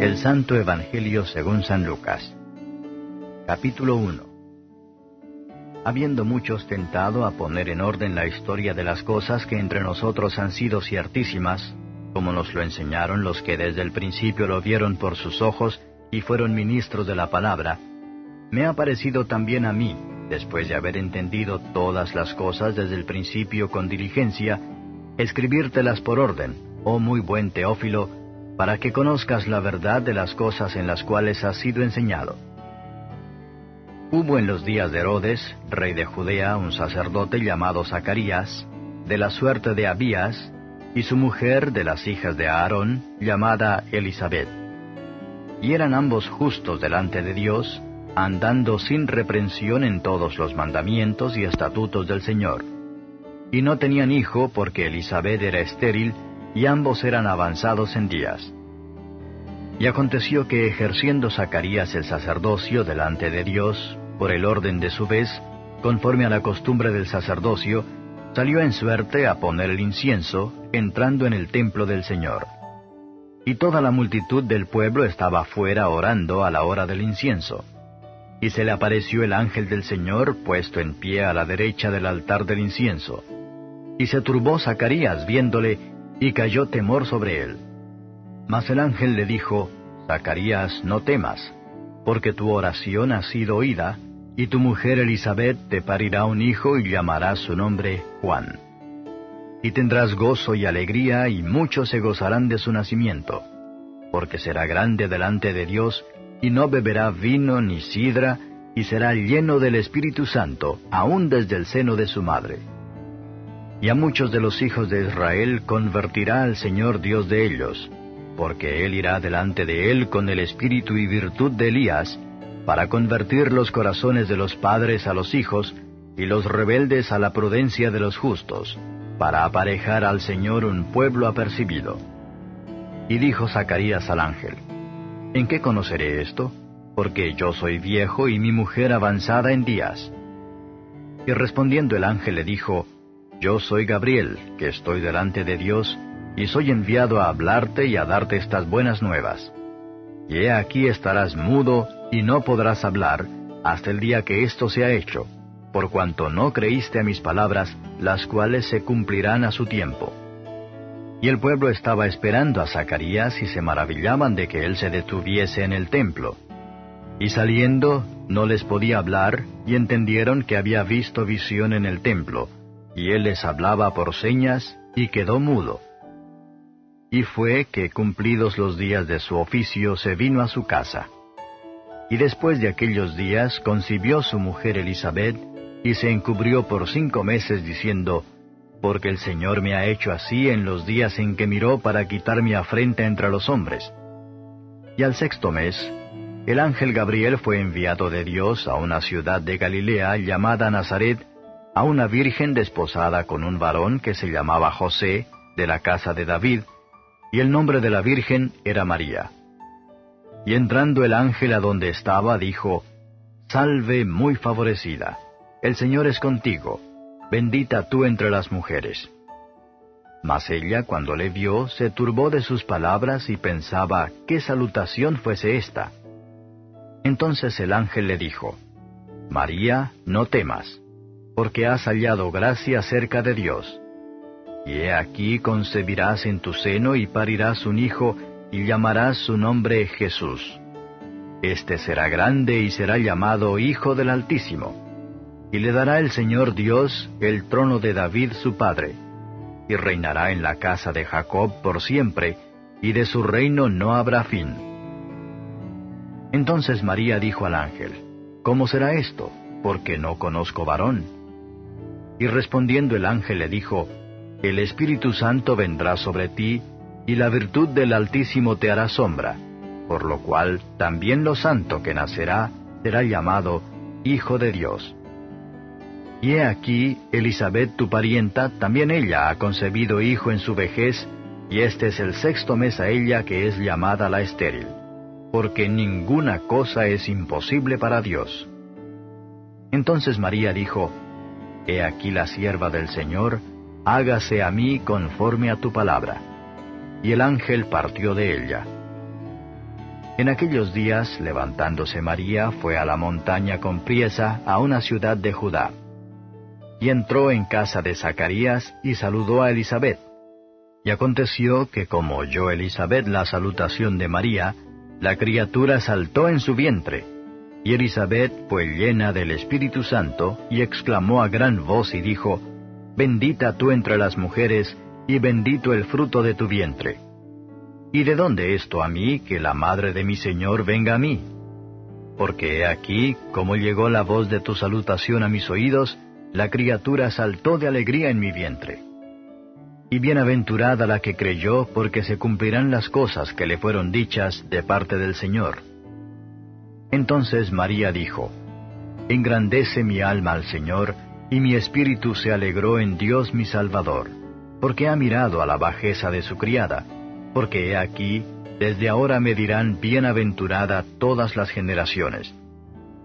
El 0.00 0.16
Santo 0.16 0.54
Evangelio 0.54 1.26
según 1.26 1.64
San 1.64 1.84
Lucas. 1.84 2.32
Capítulo 3.48 3.96
1. 3.96 4.22
Habiendo 5.84 6.24
muchos 6.24 6.68
tentado 6.68 7.26
a 7.26 7.32
poner 7.32 7.68
en 7.68 7.80
orden 7.80 8.14
la 8.14 8.24
historia 8.24 8.74
de 8.74 8.84
las 8.84 9.02
cosas 9.02 9.44
que 9.44 9.58
entre 9.58 9.80
nosotros 9.80 10.38
han 10.38 10.52
sido 10.52 10.80
ciertísimas, 10.82 11.74
como 12.12 12.32
nos 12.32 12.54
lo 12.54 12.62
enseñaron 12.62 13.24
los 13.24 13.42
que 13.42 13.56
desde 13.56 13.82
el 13.82 13.90
principio 13.90 14.46
lo 14.46 14.62
vieron 14.62 14.98
por 14.98 15.16
sus 15.16 15.42
ojos 15.42 15.80
y 16.12 16.20
fueron 16.20 16.54
ministros 16.54 17.04
de 17.08 17.16
la 17.16 17.28
palabra, 17.28 17.80
me 18.52 18.66
ha 18.66 18.74
parecido 18.74 19.26
también 19.26 19.66
a 19.66 19.72
mí, 19.72 19.96
después 20.30 20.68
de 20.68 20.76
haber 20.76 20.96
entendido 20.96 21.58
todas 21.74 22.14
las 22.14 22.34
cosas 22.34 22.76
desde 22.76 22.94
el 22.94 23.04
principio 23.04 23.68
con 23.68 23.88
diligencia, 23.88 24.60
escribírtelas 25.16 26.00
por 26.00 26.20
orden, 26.20 26.54
oh 26.84 27.00
muy 27.00 27.18
buen 27.18 27.50
Teófilo, 27.50 28.17
para 28.58 28.78
que 28.78 28.92
conozcas 28.92 29.46
la 29.46 29.60
verdad 29.60 30.02
de 30.02 30.12
las 30.12 30.34
cosas 30.34 30.74
en 30.74 30.88
las 30.88 31.04
cuales 31.04 31.44
has 31.44 31.58
sido 31.58 31.80
enseñado. 31.84 32.34
Hubo 34.10 34.36
en 34.36 34.48
los 34.48 34.64
días 34.64 34.90
de 34.90 34.98
Herodes, 34.98 35.54
rey 35.70 35.94
de 35.94 36.04
Judea, 36.04 36.56
un 36.56 36.72
sacerdote 36.72 37.38
llamado 37.38 37.84
Zacarías, 37.84 38.66
de 39.06 39.16
la 39.16 39.30
suerte 39.30 39.74
de 39.74 39.86
Abías, 39.86 40.52
y 40.92 41.04
su 41.04 41.16
mujer 41.16 41.70
de 41.70 41.84
las 41.84 42.04
hijas 42.08 42.36
de 42.36 42.48
Aarón, 42.48 43.04
llamada 43.20 43.84
Elizabeth. 43.92 44.48
Y 45.62 45.74
eran 45.74 45.94
ambos 45.94 46.28
justos 46.28 46.80
delante 46.80 47.22
de 47.22 47.34
Dios, 47.34 47.80
andando 48.16 48.80
sin 48.80 49.06
reprensión 49.06 49.84
en 49.84 50.00
todos 50.00 50.36
los 50.36 50.56
mandamientos 50.56 51.36
y 51.36 51.44
estatutos 51.44 52.08
del 52.08 52.22
Señor. 52.22 52.64
Y 53.52 53.62
no 53.62 53.78
tenían 53.78 54.10
hijo 54.10 54.50
porque 54.52 54.88
Elizabeth 54.88 55.42
era 55.42 55.60
estéril, 55.60 56.12
y 56.58 56.66
ambos 56.66 57.04
eran 57.04 57.28
avanzados 57.28 57.94
en 57.94 58.08
días. 58.08 58.52
Y 59.78 59.86
aconteció 59.86 60.48
que 60.48 60.66
ejerciendo 60.66 61.30
Zacarías 61.30 61.94
el 61.94 62.02
sacerdocio 62.02 62.82
delante 62.82 63.30
de 63.30 63.44
Dios, 63.44 63.96
por 64.18 64.32
el 64.32 64.44
orden 64.44 64.80
de 64.80 64.90
su 64.90 65.06
vez, 65.06 65.30
conforme 65.82 66.26
a 66.26 66.28
la 66.28 66.40
costumbre 66.40 66.90
del 66.90 67.06
sacerdocio, 67.06 67.84
salió 68.34 68.58
en 68.60 68.72
suerte 68.72 69.28
a 69.28 69.36
poner 69.36 69.70
el 69.70 69.78
incienso, 69.78 70.52
entrando 70.72 71.26
en 71.26 71.32
el 71.32 71.46
templo 71.46 71.86
del 71.86 72.02
Señor. 72.02 72.44
Y 73.44 73.54
toda 73.54 73.80
la 73.80 73.92
multitud 73.92 74.42
del 74.42 74.66
pueblo 74.66 75.04
estaba 75.04 75.44
fuera 75.44 75.88
orando 75.88 76.44
a 76.44 76.50
la 76.50 76.64
hora 76.64 76.86
del 76.86 77.02
incienso. 77.02 77.64
Y 78.40 78.50
se 78.50 78.64
le 78.64 78.72
apareció 78.72 79.22
el 79.22 79.32
ángel 79.32 79.68
del 79.68 79.84
Señor 79.84 80.38
puesto 80.44 80.80
en 80.80 80.94
pie 80.94 81.24
a 81.24 81.32
la 81.32 81.44
derecha 81.44 81.92
del 81.92 82.04
altar 82.04 82.46
del 82.46 82.58
incienso. 82.58 83.22
Y 83.96 84.08
se 84.08 84.22
turbó 84.22 84.58
Zacarías 84.58 85.24
viéndole, 85.24 85.78
y 86.20 86.32
cayó 86.32 86.66
temor 86.66 87.06
sobre 87.06 87.42
él. 87.42 87.56
Mas 88.48 88.68
el 88.70 88.80
ángel 88.80 89.14
le 89.14 89.26
dijo, 89.26 89.70
Zacarías, 90.06 90.82
no 90.84 91.00
temas, 91.00 91.52
porque 92.04 92.32
tu 92.32 92.50
oración 92.50 93.12
ha 93.12 93.22
sido 93.22 93.56
oída, 93.56 93.98
y 94.36 94.46
tu 94.46 94.58
mujer 94.58 94.98
Elizabeth 94.98 95.58
te 95.68 95.82
parirá 95.82 96.24
un 96.24 96.40
hijo 96.40 96.78
y 96.78 96.90
llamarás 96.90 97.40
su 97.40 97.56
nombre 97.56 98.02
Juan. 98.22 98.58
Y 99.62 99.72
tendrás 99.72 100.14
gozo 100.14 100.54
y 100.54 100.64
alegría, 100.64 101.28
y 101.28 101.42
muchos 101.42 101.90
se 101.90 102.00
gozarán 102.00 102.48
de 102.48 102.58
su 102.58 102.72
nacimiento, 102.72 103.42
porque 104.12 104.38
será 104.38 104.66
grande 104.66 105.08
delante 105.08 105.52
de 105.52 105.66
Dios, 105.66 106.04
y 106.40 106.50
no 106.50 106.68
beberá 106.68 107.10
vino 107.10 107.60
ni 107.60 107.80
sidra, 107.80 108.38
y 108.74 108.84
será 108.84 109.12
lleno 109.12 109.58
del 109.58 109.74
Espíritu 109.74 110.24
Santo, 110.24 110.80
aun 110.90 111.28
desde 111.28 111.56
el 111.56 111.66
seno 111.66 111.96
de 111.96 112.06
su 112.06 112.22
madre. 112.22 112.58
Y 113.80 113.88
a 113.88 113.94
muchos 113.94 114.32
de 114.32 114.40
los 114.40 114.60
hijos 114.60 114.90
de 114.90 115.06
Israel 115.06 115.62
convertirá 115.64 116.42
al 116.42 116.56
Señor 116.56 117.00
Dios 117.00 117.28
de 117.28 117.46
ellos, 117.46 117.90
porque 118.36 118.84
Él 118.84 118.94
irá 118.94 119.20
delante 119.20 119.66
de 119.66 119.90
él 119.90 120.08
con 120.08 120.28
el 120.28 120.40
espíritu 120.40 120.96
y 120.96 121.06
virtud 121.06 121.52
de 121.52 121.68
Elías, 121.68 122.18
para 122.66 122.88
convertir 122.88 123.52
los 123.52 123.70
corazones 123.70 124.28
de 124.28 124.36
los 124.36 124.54
padres 124.56 125.06
a 125.06 125.14
los 125.14 125.34
hijos, 125.34 125.74
y 126.16 126.26
los 126.26 126.44
rebeldes 126.44 127.12
a 127.12 127.18
la 127.20 127.32
prudencia 127.32 127.92
de 127.92 128.00
los 128.00 128.16
justos, 128.16 128.76
para 129.18 129.44
aparejar 129.44 130.04
al 130.04 130.20
Señor 130.20 130.64
un 130.64 130.92
pueblo 130.92 131.28
apercibido. 131.28 131.98
Y 133.08 133.18
dijo 133.18 133.48
Zacarías 133.48 134.10
al 134.10 134.20
ángel, 134.20 134.54
¿En 135.34 135.46
qué 135.46 135.60
conoceré 135.60 136.20
esto? 136.20 136.52
Porque 136.96 137.34
yo 137.34 137.52
soy 137.52 137.78
viejo 137.78 138.28
y 138.28 138.40
mi 138.40 138.50
mujer 138.50 138.92
avanzada 138.92 139.52
en 139.52 139.64
días. 139.64 140.10
Y 141.26 141.32
respondiendo 141.32 141.96
el 141.96 142.04
ángel 142.04 142.34
le 142.34 142.44
dijo, 142.44 142.86
Yo 143.40 143.60
soy 143.60 143.86
Gabriel, 143.86 144.36
que 144.58 144.68
estoy 144.68 145.00
delante 145.00 145.44
de 145.44 145.56
Dios, 145.56 145.96
y 146.36 146.48
soy 146.48 146.72
enviado 146.72 147.20
a 147.20 147.28
hablarte 147.28 147.86
y 147.86 147.96
a 147.96 148.04
darte 148.04 148.36
estas 148.36 148.68
buenas 148.68 149.00
nuevas. 149.00 149.52
Y 150.28 150.38
he 150.38 150.50
aquí 150.50 150.88
estarás 150.88 151.36
mudo 151.36 151.88
y 152.10 152.22
no 152.22 152.42
podrás 152.42 152.84
hablar 152.84 153.26
hasta 153.62 153.90
el 153.90 154.00
día 154.00 154.22
que 154.22 154.42
esto 154.42 154.68
sea 154.68 154.90
hecho, 154.90 155.26
por 155.72 155.90
cuanto 155.90 156.30
no 156.30 156.52
creíste 156.52 156.98
a 156.98 157.04
mis 157.04 157.20
palabras, 157.20 157.76
las 158.00 158.26
cuales 158.26 158.66
se 158.68 158.82
cumplirán 158.82 159.44
a 159.44 159.52
su 159.52 159.66
tiempo. 159.66 160.12
Y 161.20 161.28
el 161.28 161.38
pueblo 161.38 161.68
estaba 161.68 162.06
esperando 162.06 162.60
a 162.60 162.66
Zacarías 162.66 163.40
y 163.42 163.46
se 163.46 163.60
maravillaban 163.60 164.34
de 164.34 164.48
que 164.48 164.64
él 164.64 164.76
se 164.76 164.90
detuviese 164.90 165.62
en 165.62 165.72
el 165.72 165.88
templo. 165.90 166.36
Y 167.20 167.30
saliendo, 167.30 168.04
no 168.28 168.46
les 168.46 168.64
podía 168.64 168.98
hablar, 168.98 169.42
y 169.66 169.74
entendieron 169.74 170.42
que 170.42 170.56
había 170.56 170.82
visto 170.84 171.24
visión 171.24 171.72
en 171.72 171.84
el 171.84 172.00
templo, 172.00 172.48
y 172.94 173.12
él 173.12 173.24
les 173.24 173.44
hablaba 173.44 173.92
por 173.94 174.14
señas, 174.14 174.78
y 174.94 175.08
quedó 175.08 175.38
mudo. 175.40 175.80
Y 177.10 177.22
fue 177.22 177.66
que 177.66 177.90
cumplidos 177.90 178.58
los 178.58 178.76
días 178.76 179.06
de 179.06 179.18
su 179.18 179.36
oficio 179.36 179.96
se 179.96 180.14
vino 180.14 180.40
a 180.40 180.48
su 180.48 180.66
casa. 180.66 181.08
Y 182.10 182.16
después 182.16 182.60
de 182.60 182.68
aquellos 182.68 183.16
días 183.16 183.60
concibió 183.60 184.22
su 184.22 184.38
mujer 184.38 184.78
Elizabeth, 184.78 185.36
y 185.84 185.94
se 185.94 186.10
encubrió 186.10 186.66
por 186.66 186.88
cinco 186.88 187.22
meses 187.22 187.64
diciendo, 187.64 188.24
porque 188.80 189.08
el 189.08 189.18
Señor 189.18 189.62
me 189.62 189.74
ha 189.74 189.86
hecho 189.86 190.12
así 190.12 190.48
en 190.48 190.64
los 190.64 190.86
días 190.86 191.18
en 191.18 191.36
que 191.36 191.46
miró 191.46 191.78
para 191.78 192.06
quitar 192.06 192.42
mi 192.42 192.54
afrenta 192.54 193.04
entre 193.04 193.28
los 193.28 193.48
hombres. 193.48 193.92
Y 194.96 195.02
al 195.02 195.14
sexto 195.14 195.52
mes, 195.52 195.76
el 196.46 196.60
ángel 196.60 196.92
Gabriel 196.92 197.38
fue 197.38 197.60
enviado 197.60 198.10
de 198.10 198.24
Dios 198.24 198.66
a 198.66 198.74
una 198.76 199.00
ciudad 199.00 199.40
de 199.40 199.58
Galilea 199.58 200.16
llamada 200.16 200.70
Nazaret, 200.70 201.18
a 201.78 201.84
una 201.84 202.08
virgen 202.08 202.54
desposada 202.54 203.22
con 203.22 203.44
un 203.44 203.60
varón 203.60 204.00
que 204.00 204.14
se 204.14 204.26
llamaba 204.26 204.72
José, 204.72 205.28
de 205.56 205.68
la 205.68 205.78
casa 205.78 206.12
de 206.12 206.24
David, 206.24 206.62
y 207.30 207.38
el 207.38 207.52
nombre 207.52 207.80
de 207.80 207.88
la 207.88 208.02
virgen 208.02 208.50
era 208.64 208.84
María. 208.84 209.30
Y 210.44 210.54
entrando 210.54 211.04
el 211.04 211.12
ángel 211.12 211.52
a 211.52 211.60
donde 211.60 211.90
estaba, 211.90 212.36
dijo, 212.36 212.82
Salve 213.46 214.04
muy 214.04 214.34
favorecida, 214.34 215.20
el 215.62 215.76
Señor 215.76 216.08
es 216.08 216.18
contigo 216.18 216.80
bendita 217.30 217.88
tú 217.88 218.04
entre 218.04 218.28
las 218.28 218.50
mujeres. 218.50 219.08
Mas 220.24 220.50
ella, 220.50 220.82
cuando 220.82 221.14
le 221.14 221.28
vio, 221.28 221.68
se 221.68 221.90
turbó 221.90 222.28
de 222.28 222.40
sus 222.40 222.64
palabras 222.64 223.28
y 223.28 223.36
pensaba 223.36 224.10
qué 224.26 224.40
salutación 224.40 225.18
fuese 225.18 225.56
esta. 225.56 225.92
Entonces 227.04 227.60
el 227.60 227.72
ángel 227.72 228.08
le 228.08 228.18
dijo, 228.18 228.58
María, 229.30 229.92
no 230.06 230.26
temas, 230.26 230.80
porque 231.38 231.68
has 231.68 231.84
hallado 231.84 232.32
gracia 232.32 232.82
cerca 232.82 233.22
de 233.22 233.32
Dios. 233.32 233.80
Y 234.66 234.72
he 234.72 234.92
aquí 234.92 235.38
concebirás 235.38 236.26
en 236.26 236.40
tu 236.40 236.52
seno 236.52 236.96
y 236.96 237.06
parirás 237.06 237.64
un 237.64 237.78
hijo, 237.78 238.16
y 238.50 238.66
llamarás 238.66 239.18
su 239.18 239.36
nombre 239.36 239.86
Jesús. 239.86 240.58
Este 241.40 241.78
será 241.78 242.08
grande 242.08 242.58
y 242.58 242.72
será 242.72 242.98
llamado 242.98 243.56
Hijo 243.60 243.94
del 243.94 244.10
Altísimo 244.10 244.84
y 245.52 245.60
le 245.60 245.70
dará 245.70 246.00
el 246.00 246.10
Señor 246.10 246.56
Dios 246.56 247.08
el 247.20 247.44
trono 247.44 247.78
de 247.78 247.92
David 247.94 248.32
su 248.32 248.56
padre, 248.56 248.96
y 249.68 249.76
reinará 249.76 250.32
en 250.32 250.42
la 250.42 250.56
casa 250.56 250.90
de 250.90 251.04
Jacob 251.04 251.62
por 251.62 251.80
siempre, 251.80 252.36
y 252.82 252.90
de 252.90 253.06
su 253.06 253.22
reino 253.22 253.68
no 253.68 253.94
habrá 253.94 254.24
fin. 254.24 254.56
Entonces 256.32 256.82
María 256.82 257.20
dijo 257.20 257.46
al 257.46 257.54
ángel, 257.54 257.92
¿Cómo 258.42 258.66
será 258.66 258.94
esto? 258.94 259.30
Porque 259.62 259.98
no 259.98 260.18
conozco 260.18 260.64
varón. 260.64 261.17
Y 262.18 262.26
respondiendo 262.26 262.96
el 262.96 263.04
ángel 263.04 263.38
le 263.38 263.48
dijo, 263.48 263.88
El 264.42 264.58
Espíritu 264.58 265.12
Santo 265.12 265.56
vendrá 265.56 265.96
sobre 265.96 266.28
ti, 266.28 266.62
y 267.06 267.14
la 267.14 267.28
virtud 267.28 267.68
del 267.68 267.92
Altísimo 267.92 268.56
te 268.56 268.70
hará 268.70 268.88
sombra, 268.88 269.36
por 269.88 270.04
lo 270.04 270.18
cual 270.18 270.60
también 270.76 271.24
lo 271.24 271.34
santo 271.34 271.82
que 271.82 271.94
nacerá 271.94 272.50
será 272.82 273.02
llamado 273.02 273.62
Hijo 274.04 274.38
de 274.38 274.52
Dios. 274.52 274.94
Y 276.20 276.32
he 276.32 276.44
aquí, 276.44 276.98
Elizabeth 277.12 277.76
tu 277.76 277.88
parienta, 277.88 278.50
también 278.58 278.90
ella 278.90 279.30
ha 279.30 279.36
concebido 279.36 280.00
hijo 280.00 280.32
en 280.32 280.40
su 280.40 280.54
vejez, 280.54 281.06
y 281.48 281.60
este 281.60 281.88
es 281.88 282.00
el 282.00 282.14
sexto 282.14 282.56
mes 282.56 282.80
a 282.80 282.88
ella 282.88 283.24
que 283.24 283.46
es 283.46 283.56
llamada 283.56 284.08
la 284.10 284.20
estéril, 284.20 284.66
porque 285.32 285.68
ninguna 285.68 286.40
cosa 286.40 286.86
es 286.86 287.08
imposible 287.08 287.78
para 287.78 288.02
Dios. 288.02 288.48
Entonces 289.70 290.18
María 290.18 290.52
dijo, 290.52 290.90
He 291.68 291.82
aquí 291.82 292.10
la 292.10 292.26
sierva 292.26 292.70
del 292.70 292.88
Señor, 292.88 293.40
hágase 293.84 294.42
a 294.42 294.50
mí 294.50 294.80
conforme 294.80 295.50
a 295.50 295.56
tu 295.56 295.70
palabra. 295.70 296.16
Y 297.02 297.12
el 297.12 297.20
ángel 297.20 297.66
partió 297.66 298.14
de 298.14 298.42
ella. 298.42 298.64
En 300.16 300.30
aquellos 300.30 300.72
días, 300.72 301.20
levantándose 301.20 302.00
María, 302.00 302.52
fue 302.52 302.78
a 302.78 302.86
la 302.86 302.96
montaña 302.96 303.60
con 303.60 303.80
priesa 303.80 304.40
a 304.46 304.58
una 304.60 304.80
ciudad 304.80 305.18
de 305.18 305.34
Judá. 305.34 305.70
Y 306.80 306.88
entró 306.88 307.30
en 307.30 307.44
casa 307.44 307.82
de 307.82 307.94
Zacarías 307.94 308.74
y 308.82 308.94
saludó 308.94 309.42
a 309.42 309.50
Elizabeth. 309.50 309.98
Y 310.84 310.90
aconteció 310.90 311.70
que 311.70 311.86
como 311.86 312.16
oyó 312.16 312.50
Elizabeth 312.50 313.06
la 313.06 313.26
salutación 313.26 313.98
de 313.98 314.08
María, 314.08 314.54
la 315.02 315.16
criatura 315.16 315.80
saltó 315.80 316.30
en 316.30 316.40
su 316.40 316.54
vientre. 316.54 317.17
Y 317.64 317.74
Elizabeth 317.74 318.32
fue 318.48 318.66
llena 318.66 319.12
del 319.12 319.30
Espíritu 319.30 319.82
Santo 319.82 320.38
y 320.50 320.62
exclamó 320.62 321.22
a 321.22 321.28
gran 321.28 321.64
voz 321.64 321.94
y 321.94 322.00
dijo, 322.00 322.40
Bendita 322.96 323.56
tú 323.56 323.70
entre 323.70 323.96
las 323.96 324.16
mujeres, 324.16 324.76
y 325.06 325.18
bendito 325.18 325.72
el 325.72 325.84
fruto 325.84 326.22
de 326.22 326.34
tu 326.34 326.48
vientre. 326.48 326.96
¿Y 327.92 328.04
de 328.04 328.16
dónde 328.16 328.54
esto 328.54 328.82
a 328.82 328.88
mí, 328.88 329.20
que 329.20 329.40
la 329.40 329.54
madre 329.54 329.92
de 329.92 330.04
mi 330.04 330.16
Señor 330.16 330.64
venga 330.64 330.94
a 330.94 330.98
mí? 330.98 331.20
Porque 332.18 332.58
he 332.58 332.66
aquí, 332.66 333.16
como 333.32 333.56
llegó 333.56 333.88
la 333.88 334.02
voz 334.02 334.28
de 334.28 334.40
tu 334.40 334.54
salutación 334.54 335.22
a 335.22 335.28
mis 335.28 335.48
oídos, 335.48 335.96
la 336.32 336.50
criatura 336.50 337.10
saltó 337.10 337.56
de 337.56 337.68
alegría 337.68 338.10
en 338.10 338.18
mi 338.18 338.32
vientre. 338.32 338.80
Y 339.90 340.00
bienaventurada 340.00 340.86
la 340.86 340.98
que 340.98 341.14
creyó, 341.14 341.68
porque 341.72 342.02
se 342.02 342.18
cumplirán 342.18 342.70
las 342.70 342.90
cosas 342.90 343.32
que 343.32 343.46
le 343.46 343.56
fueron 343.56 343.90
dichas 343.90 344.44
de 344.50 344.62
parte 344.62 344.98
del 344.98 345.14
Señor. 345.14 345.67
Entonces 346.90 347.52
María 347.52 347.92
dijo, 347.92 348.30
Engrandece 349.08 349.84
mi 349.84 350.00
alma 350.00 350.32
al 350.32 350.44
Señor, 350.44 350.94
y 351.30 351.40
mi 351.40 351.54
espíritu 351.54 352.14
se 352.14 352.32
alegró 352.32 352.78
en 352.78 352.96
Dios 352.96 353.34
mi 353.34 353.44
Salvador, 353.44 354.08
porque 354.60 354.88
ha 354.88 354.96
mirado 354.96 355.42
a 355.42 355.46
la 355.46 355.56
bajeza 355.56 356.10
de 356.10 356.22
su 356.22 356.36
criada 356.36 356.84
porque 357.32 357.70
he 357.70 357.76
aquí, 357.76 358.24
desde 358.58 358.88
ahora 358.88 359.20
me 359.20 359.34
dirán 359.34 359.80
bienaventurada 359.80 360.84
todas 360.98 361.36
las 361.36 361.50
generaciones, 361.50 362.34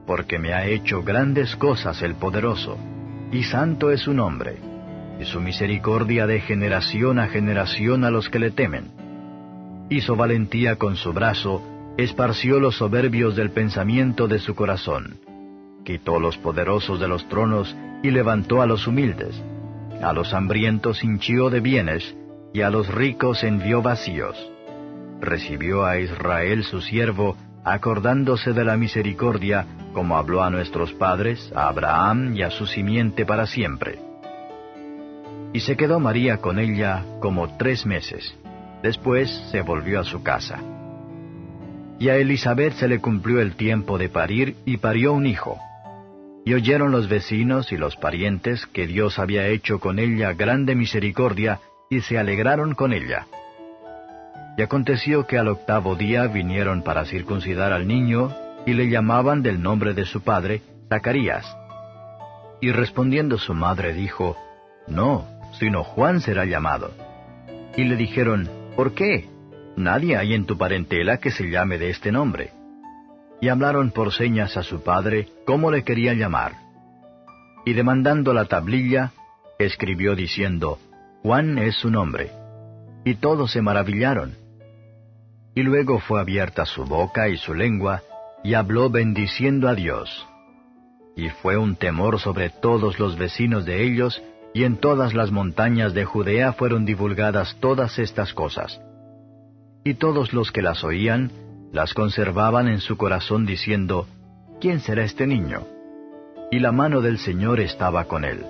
porque 0.07 0.39
me 0.39 0.53
ha 0.53 0.65
hecho 0.65 1.03
grandes 1.03 1.55
cosas 1.55 2.01
el 2.01 2.15
poderoso, 2.15 2.77
y 3.31 3.43
santo 3.43 3.91
es 3.91 4.01
su 4.01 4.13
nombre, 4.13 4.57
y 5.19 5.25
su 5.25 5.39
misericordia 5.39 6.25
de 6.25 6.41
generación 6.41 7.19
a 7.19 7.27
generación 7.27 8.03
a 8.03 8.09
los 8.09 8.29
que 8.29 8.39
le 8.39 8.51
temen. 8.51 8.91
Hizo 9.89 10.15
valentía 10.15 10.77
con 10.77 10.95
su 10.95 11.13
brazo, 11.13 11.61
esparció 11.97 12.59
los 12.59 12.77
soberbios 12.77 13.35
del 13.35 13.51
pensamiento 13.51 14.27
de 14.27 14.39
su 14.39 14.55
corazón, 14.55 15.19
quitó 15.83 16.19
los 16.19 16.37
poderosos 16.37 16.99
de 16.99 17.07
los 17.07 17.27
tronos 17.29 17.75
y 18.01 18.11
levantó 18.11 18.61
a 18.61 18.65
los 18.65 18.87
humildes, 18.87 19.41
a 20.01 20.11
los 20.13 20.33
hambrientos 20.33 21.03
hinchió 21.03 21.49
de 21.49 21.59
bienes, 21.59 22.15
y 22.53 22.61
a 22.61 22.69
los 22.69 22.87
ricos 22.93 23.43
envió 23.43 23.81
vacíos. 23.81 24.35
Recibió 25.21 25.85
a 25.85 25.99
Israel 25.99 26.63
su 26.63 26.81
siervo, 26.81 27.37
acordándose 27.63 28.53
de 28.53 28.65
la 28.65 28.75
misericordia, 28.75 29.65
como 29.93 30.17
habló 30.17 30.43
a 30.43 30.49
nuestros 30.49 30.93
padres, 30.93 31.51
a 31.55 31.67
Abraham 31.67 32.35
y 32.35 32.43
a 32.43 32.51
su 32.51 32.65
simiente 32.65 33.25
para 33.25 33.47
siempre. 33.47 33.99
Y 35.53 35.61
se 35.61 35.77
quedó 35.77 35.99
María 35.99 36.37
con 36.37 36.59
ella 36.59 37.05
como 37.19 37.57
tres 37.57 37.85
meses. 37.85 38.35
Después 38.81 39.29
se 39.51 39.61
volvió 39.61 39.99
a 39.99 40.03
su 40.03 40.21
casa. 40.23 40.59
Y 41.99 42.09
a 42.09 42.17
Elizabeth 42.17 42.73
se 42.73 42.87
le 42.87 42.99
cumplió 42.99 43.39
el 43.39 43.55
tiempo 43.55 43.97
de 43.97 44.09
parir 44.09 44.55
y 44.65 44.77
parió 44.77 45.13
un 45.13 45.25
hijo. 45.25 45.57
Y 46.45 46.53
oyeron 46.53 46.91
los 46.91 47.07
vecinos 47.07 47.71
y 47.71 47.77
los 47.77 47.95
parientes 47.95 48.65
que 48.65 48.87
Dios 48.87 49.19
había 49.19 49.47
hecho 49.47 49.79
con 49.79 49.99
ella 49.99 50.33
grande 50.33 50.75
misericordia, 50.75 51.59
y 51.89 52.01
se 52.01 52.17
alegraron 52.17 52.75
con 52.75 52.91
ella. 52.91 53.27
Y 54.57 54.61
aconteció 54.61 55.25
que 55.25 55.37
al 55.37 55.47
octavo 55.47 55.95
día 55.95 56.27
vinieron 56.27 56.83
para 56.83 57.05
circuncidar 57.05 57.71
al 57.71 57.87
niño, 57.87 58.33
y 58.65 58.73
le 58.73 58.89
llamaban 58.89 59.41
del 59.41 59.61
nombre 59.61 59.93
de 59.93 60.05
su 60.05 60.21
padre, 60.21 60.61
Zacarías. 60.89 61.45
Y 62.61 62.71
respondiendo 62.71 63.37
su 63.37 63.53
madre 63.53 63.93
dijo, 63.93 64.37
No, 64.87 65.25
sino 65.59 65.83
Juan 65.83 66.21
será 66.21 66.45
llamado. 66.45 66.91
Y 67.75 67.83
le 67.85 67.95
dijeron, 67.95 68.49
¿por 68.75 68.93
qué? 68.93 69.27
Nadie 69.75 70.17
hay 70.17 70.33
en 70.33 70.45
tu 70.45 70.57
parentela 70.57 71.17
que 71.17 71.31
se 71.31 71.49
llame 71.49 71.77
de 71.77 71.89
este 71.89 72.11
nombre. 72.11 72.51
Y 73.41 73.49
hablaron 73.49 73.91
por 73.91 74.13
señas 74.13 74.55
a 74.55 74.63
su 74.63 74.83
padre 74.83 75.27
cómo 75.45 75.71
le 75.71 75.83
querían 75.83 76.17
llamar. 76.17 76.53
Y 77.65 77.73
demandando 77.73 78.33
la 78.33 78.45
tablilla, 78.45 79.11
escribió 79.57 80.15
diciendo, 80.15 80.79
Juan 81.23 81.57
es 81.57 81.75
su 81.75 81.89
nombre. 81.89 82.31
Y 83.03 83.15
todos 83.15 83.51
se 83.51 83.61
maravillaron. 83.61 84.35
Y 85.55 85.63
luego 85.63 85.99
fue 85.99 86.19
abierta 86.19 86.65
su 86.65 86.85
boca 86.85 87.29
y 87.29 87.37
su 87.37 87.53
lengua, 87.53 88.01
y 88.43 88.53
habló 88.53 88.89
bendiciendo 88.89 89.67
a 89.67 89.75
Dios. 89.75 90.27
Y 91.15 91.29
fue 91.29 91.57
un 91.57 91.75
temor 91.75 92.19
sobre 92.19 92.49
todos 92.49 92.99
los 92.99 93.17
vecinos 93.17 93.65
de 93.65 93.83
ellos, 93.83 94.21
y 94.53 94.63
en 94.63 94.77
todas 94.77 95.13
las 95.13 95.31
montañas 95.31 95.93
de 95.93 96.05
Judea 96.05 96.53
fueron 96.53 96.85
divulgadas 96.85 97.57
todas 97.59 97.99
estas 97.99 98.33
cosas. 98.33 98.79
Y 99.85 99.95
todos 99.95 100.33
los 100.33 100.51
que 100.51 100.61
las 100.61 100.83
oían, 100.83 101.31
las 101.73 101.93
conservaban 101.93 102.67
en 102.67 102.79
su 102.79 102.95
corazón 102.95 103.45
diciendo, 103.45 104.07
¿quién 104.61 104.79
será 104.79 105.03
este 105.03 105.27
niño? 105.27 105.67
Y 106.51 106.59
la 106.59 106.71
mano 106.71 107.01
del 107.01 107.17
Señor 107.17 107.59
estaba 107.59 108.05
con 108.05 108.23
él. 108.23 108.45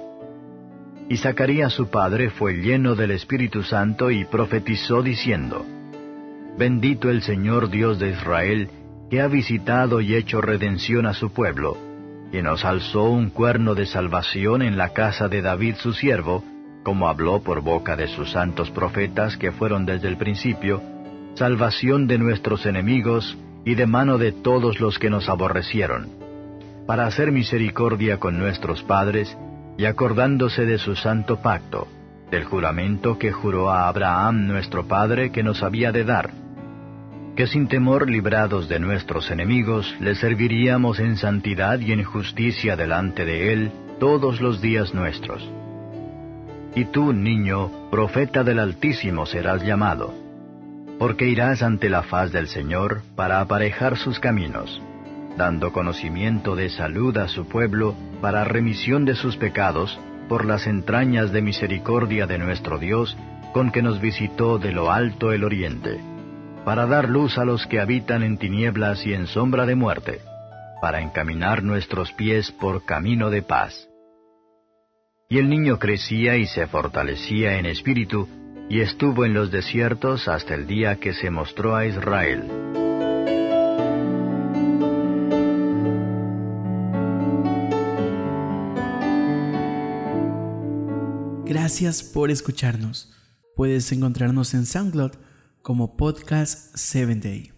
Y 1.10 1.18
Zacarías 1.18 1.74
su 1.74 1.90
padre 1.90 2.30
fue 2.30 2.54
lleno 2.58 2.96
del 2.96 3.12
Espíritu 3.12 3.64
Santo 3.64 4.12
y 4.12 4.26
profetizó 4.26 5.02
diciendo, 5.02 5.66
Bendito 6.58 7.10
el 7.10 7.24
Señor 7.24 7.70
Dios 7.70 7.98
de 7.98 8.12
Israel, 8.12 8.70
que 9.10 9.22
ha 9.22 9.28
visitado 9.28 10.02
y 10.02 10.16
hecho 10.16 10.40
redención 10.40 11.08
a 11.08 11.14
su 11.14 11.32
pueblo, 11.34 11.78
y 12.32 12.42
nos 12.42 12.64
alzó 12.64 13.06
un 13.06 13.32
cuerno 13.32 13.74
de 13.74 13.88
salvación 13.88 14.62
en 14.62 14.78
la 14.78 14.90
casa 14.90 15.30
de 15.30 15.42
David 15.42 15.76
su 15.78 15.94
siervo, 15.94 16.44
como 16.84 17.08
habló 17.08 17.42
por 17.42 17.62
boca 17.62 17.96
de 17.96 18.08
sus 18.08 18.32
santos 18.32 18.70
profetas 18.70 19.38
que 19.38 19.52
fueron 19.52 19.86
desde 19.86 20.08
el 20.08 20.18
principio, 20.18 20.82
salvación 21.36 22.08
de 22.08 22.18
nuestros 22.18 22.66
enemigos 22.66 23.38
y 23.66 23.76
de 23.76 23.88
mano 23.88 24.18
de 24.18 24.32
todos 24.32 24.80
los 24.80 25.00
que 25.00 25.10
nos 25.10 25.30
aborrecieron, 25.30 26.10
para 26.86 27.06
hacer 27.06 27.32
misericordia 27.32 28.20
con 28.20 28.38
nuestros 28.38 28.84
padres, 28.84 29.36
y 29.78 29.86
acordándose 29.86 30.66
de 30.66 30.78
su 30.78 30.96
santo 30.96 31.38
pacto, 31.38 31.88
del 32.30 32.44
juramento 32.44 33.18
que 33.18 33.32
juró 33.32 33.72
a 33.72 33.88
Abraham 33.88 34.48
nuestro 34.48 34.88
Padre 34.88 35.32
que 35.32 35.44
nos 35.44 35.64
había 35.64 35.92
de 35.92 36.04
dar, 36.04 36.32
que 37.36 37.48
sin 37.48 37.68
temor 37.68 38.10
librados 38.10 38.70
de 38.70 38.80
nuestros 38.80 39.32
enemigos 39.32 39.96
le 40.00 40.14
serviríamos 40.16 41.00
en 41.00 41.18
santidad 41.18 41.80
y 41.80 41.92
en 41.92 42.04
justicia 42.04 42.76
delante 42.76 43.26
de 43.26 43.54
Él 43.54 43.72
todos 44.00 44.42
los 44.42 44.62
días 44.62 44.94
nuestros. 44.94 45.50
Y 46.76 46.86
tú, 46.86 47.14
niño, 47.14 47.90
profeta 47.90 48.44
del 48.44 48.60
Altísimo 48.60 49.26
serás 49.26 49.64
llamado, 49.64 50.23
porque 51.00 51.28
irás 51.28 51.62
ante 51.64 51.90
la 51.90 52.04
faz 52.04 52.32
del 52.32 52.48
Señor 52.48 53.02
para 53.16 53.42
aparejar 53.42 53.98
sus 53.98 54.20
caminos 54.20 54.82
dando 55.38 55.72
conocimiento 55.72 56.56
de 56.56 56.70
salud 56.70 57.18
a 57.18 57.28
su 57.28 57.48
pueblo 57.48 57.96
para 58.22 58.44
remisión 58.44 59.06
de 59.06 59.16
sus 59.16 59.38
pecados, 59.38 60.00
por 60.30 60.46
las 60.46 60.68
entrañas 60.68 61.32
de 61.32 61.42
misericordia 61.42 62.28
de 62.28 62.38
nuestro 62.38 62.78
Dios, 62.78 63.18
con 63.52 63.72
que 63.72 63.82
nos 63.82 64.00
visitó 64.00 64.58
de 64.58 64.72
lo 64.72 64.92
alto 64.92 65.32
el 65.32 65.44
oriente, 65.44 66.00
para 66.66 66.86
dar 66.86 67.10
luz 67.10 67.38
a 67.38 67.46
los 67.46 67.68
que 67.68 67.80
habitan 67.80 68.24
en 68.24 68.38
tinieblas 68.38 69.06
y 69.06 69.14
en 69.14 69.28
sombra 69.28 69.66
de 69.66 69.76
muerte, 69.76 70.22
para 70.82 71.02
encaminar 71.02 71.64
nuestros 71.64 72.12
pies 72.14 72.52
por 72.52 72.86
camino 72.86 73.30
de 73.30 73.42
paz. 73.42 73.88
Y 75.30 75.40
el 75.40 75.50
niño 75.50 75.80
crecía 75.80 76.38
y 76.38 76.46
se 76.46 76.68
fortalecía 76.68 77.58
en 77.58 77.66
espíritu, 77.66 78.28
y 78.74 78.82
estuvo 78.82 79.24
en 79.24 79.36
los 79.36 79.52
desiertos 79.52 80.28
hasta 80.28 80.56
el 80.56 80.66
día 80.66 81.00
que 81.00 81.14
se 81.14 81.30
mostró 81.30 81.76
a 81.76 81.86
Israel. 81.86 82.42
Gracias 91.46 92.02
por 92.02 92.32
escucharnos. 92.32 93.14
Puedes 93.56 93.92
encontrarnos 93.92 94.56
en 94.56 94.66
SoundCloud 94.66 95.12
como 95.62 95.96
Podcast 95.96 96.76
7 96.76 97.16
Day. 97.18 97.53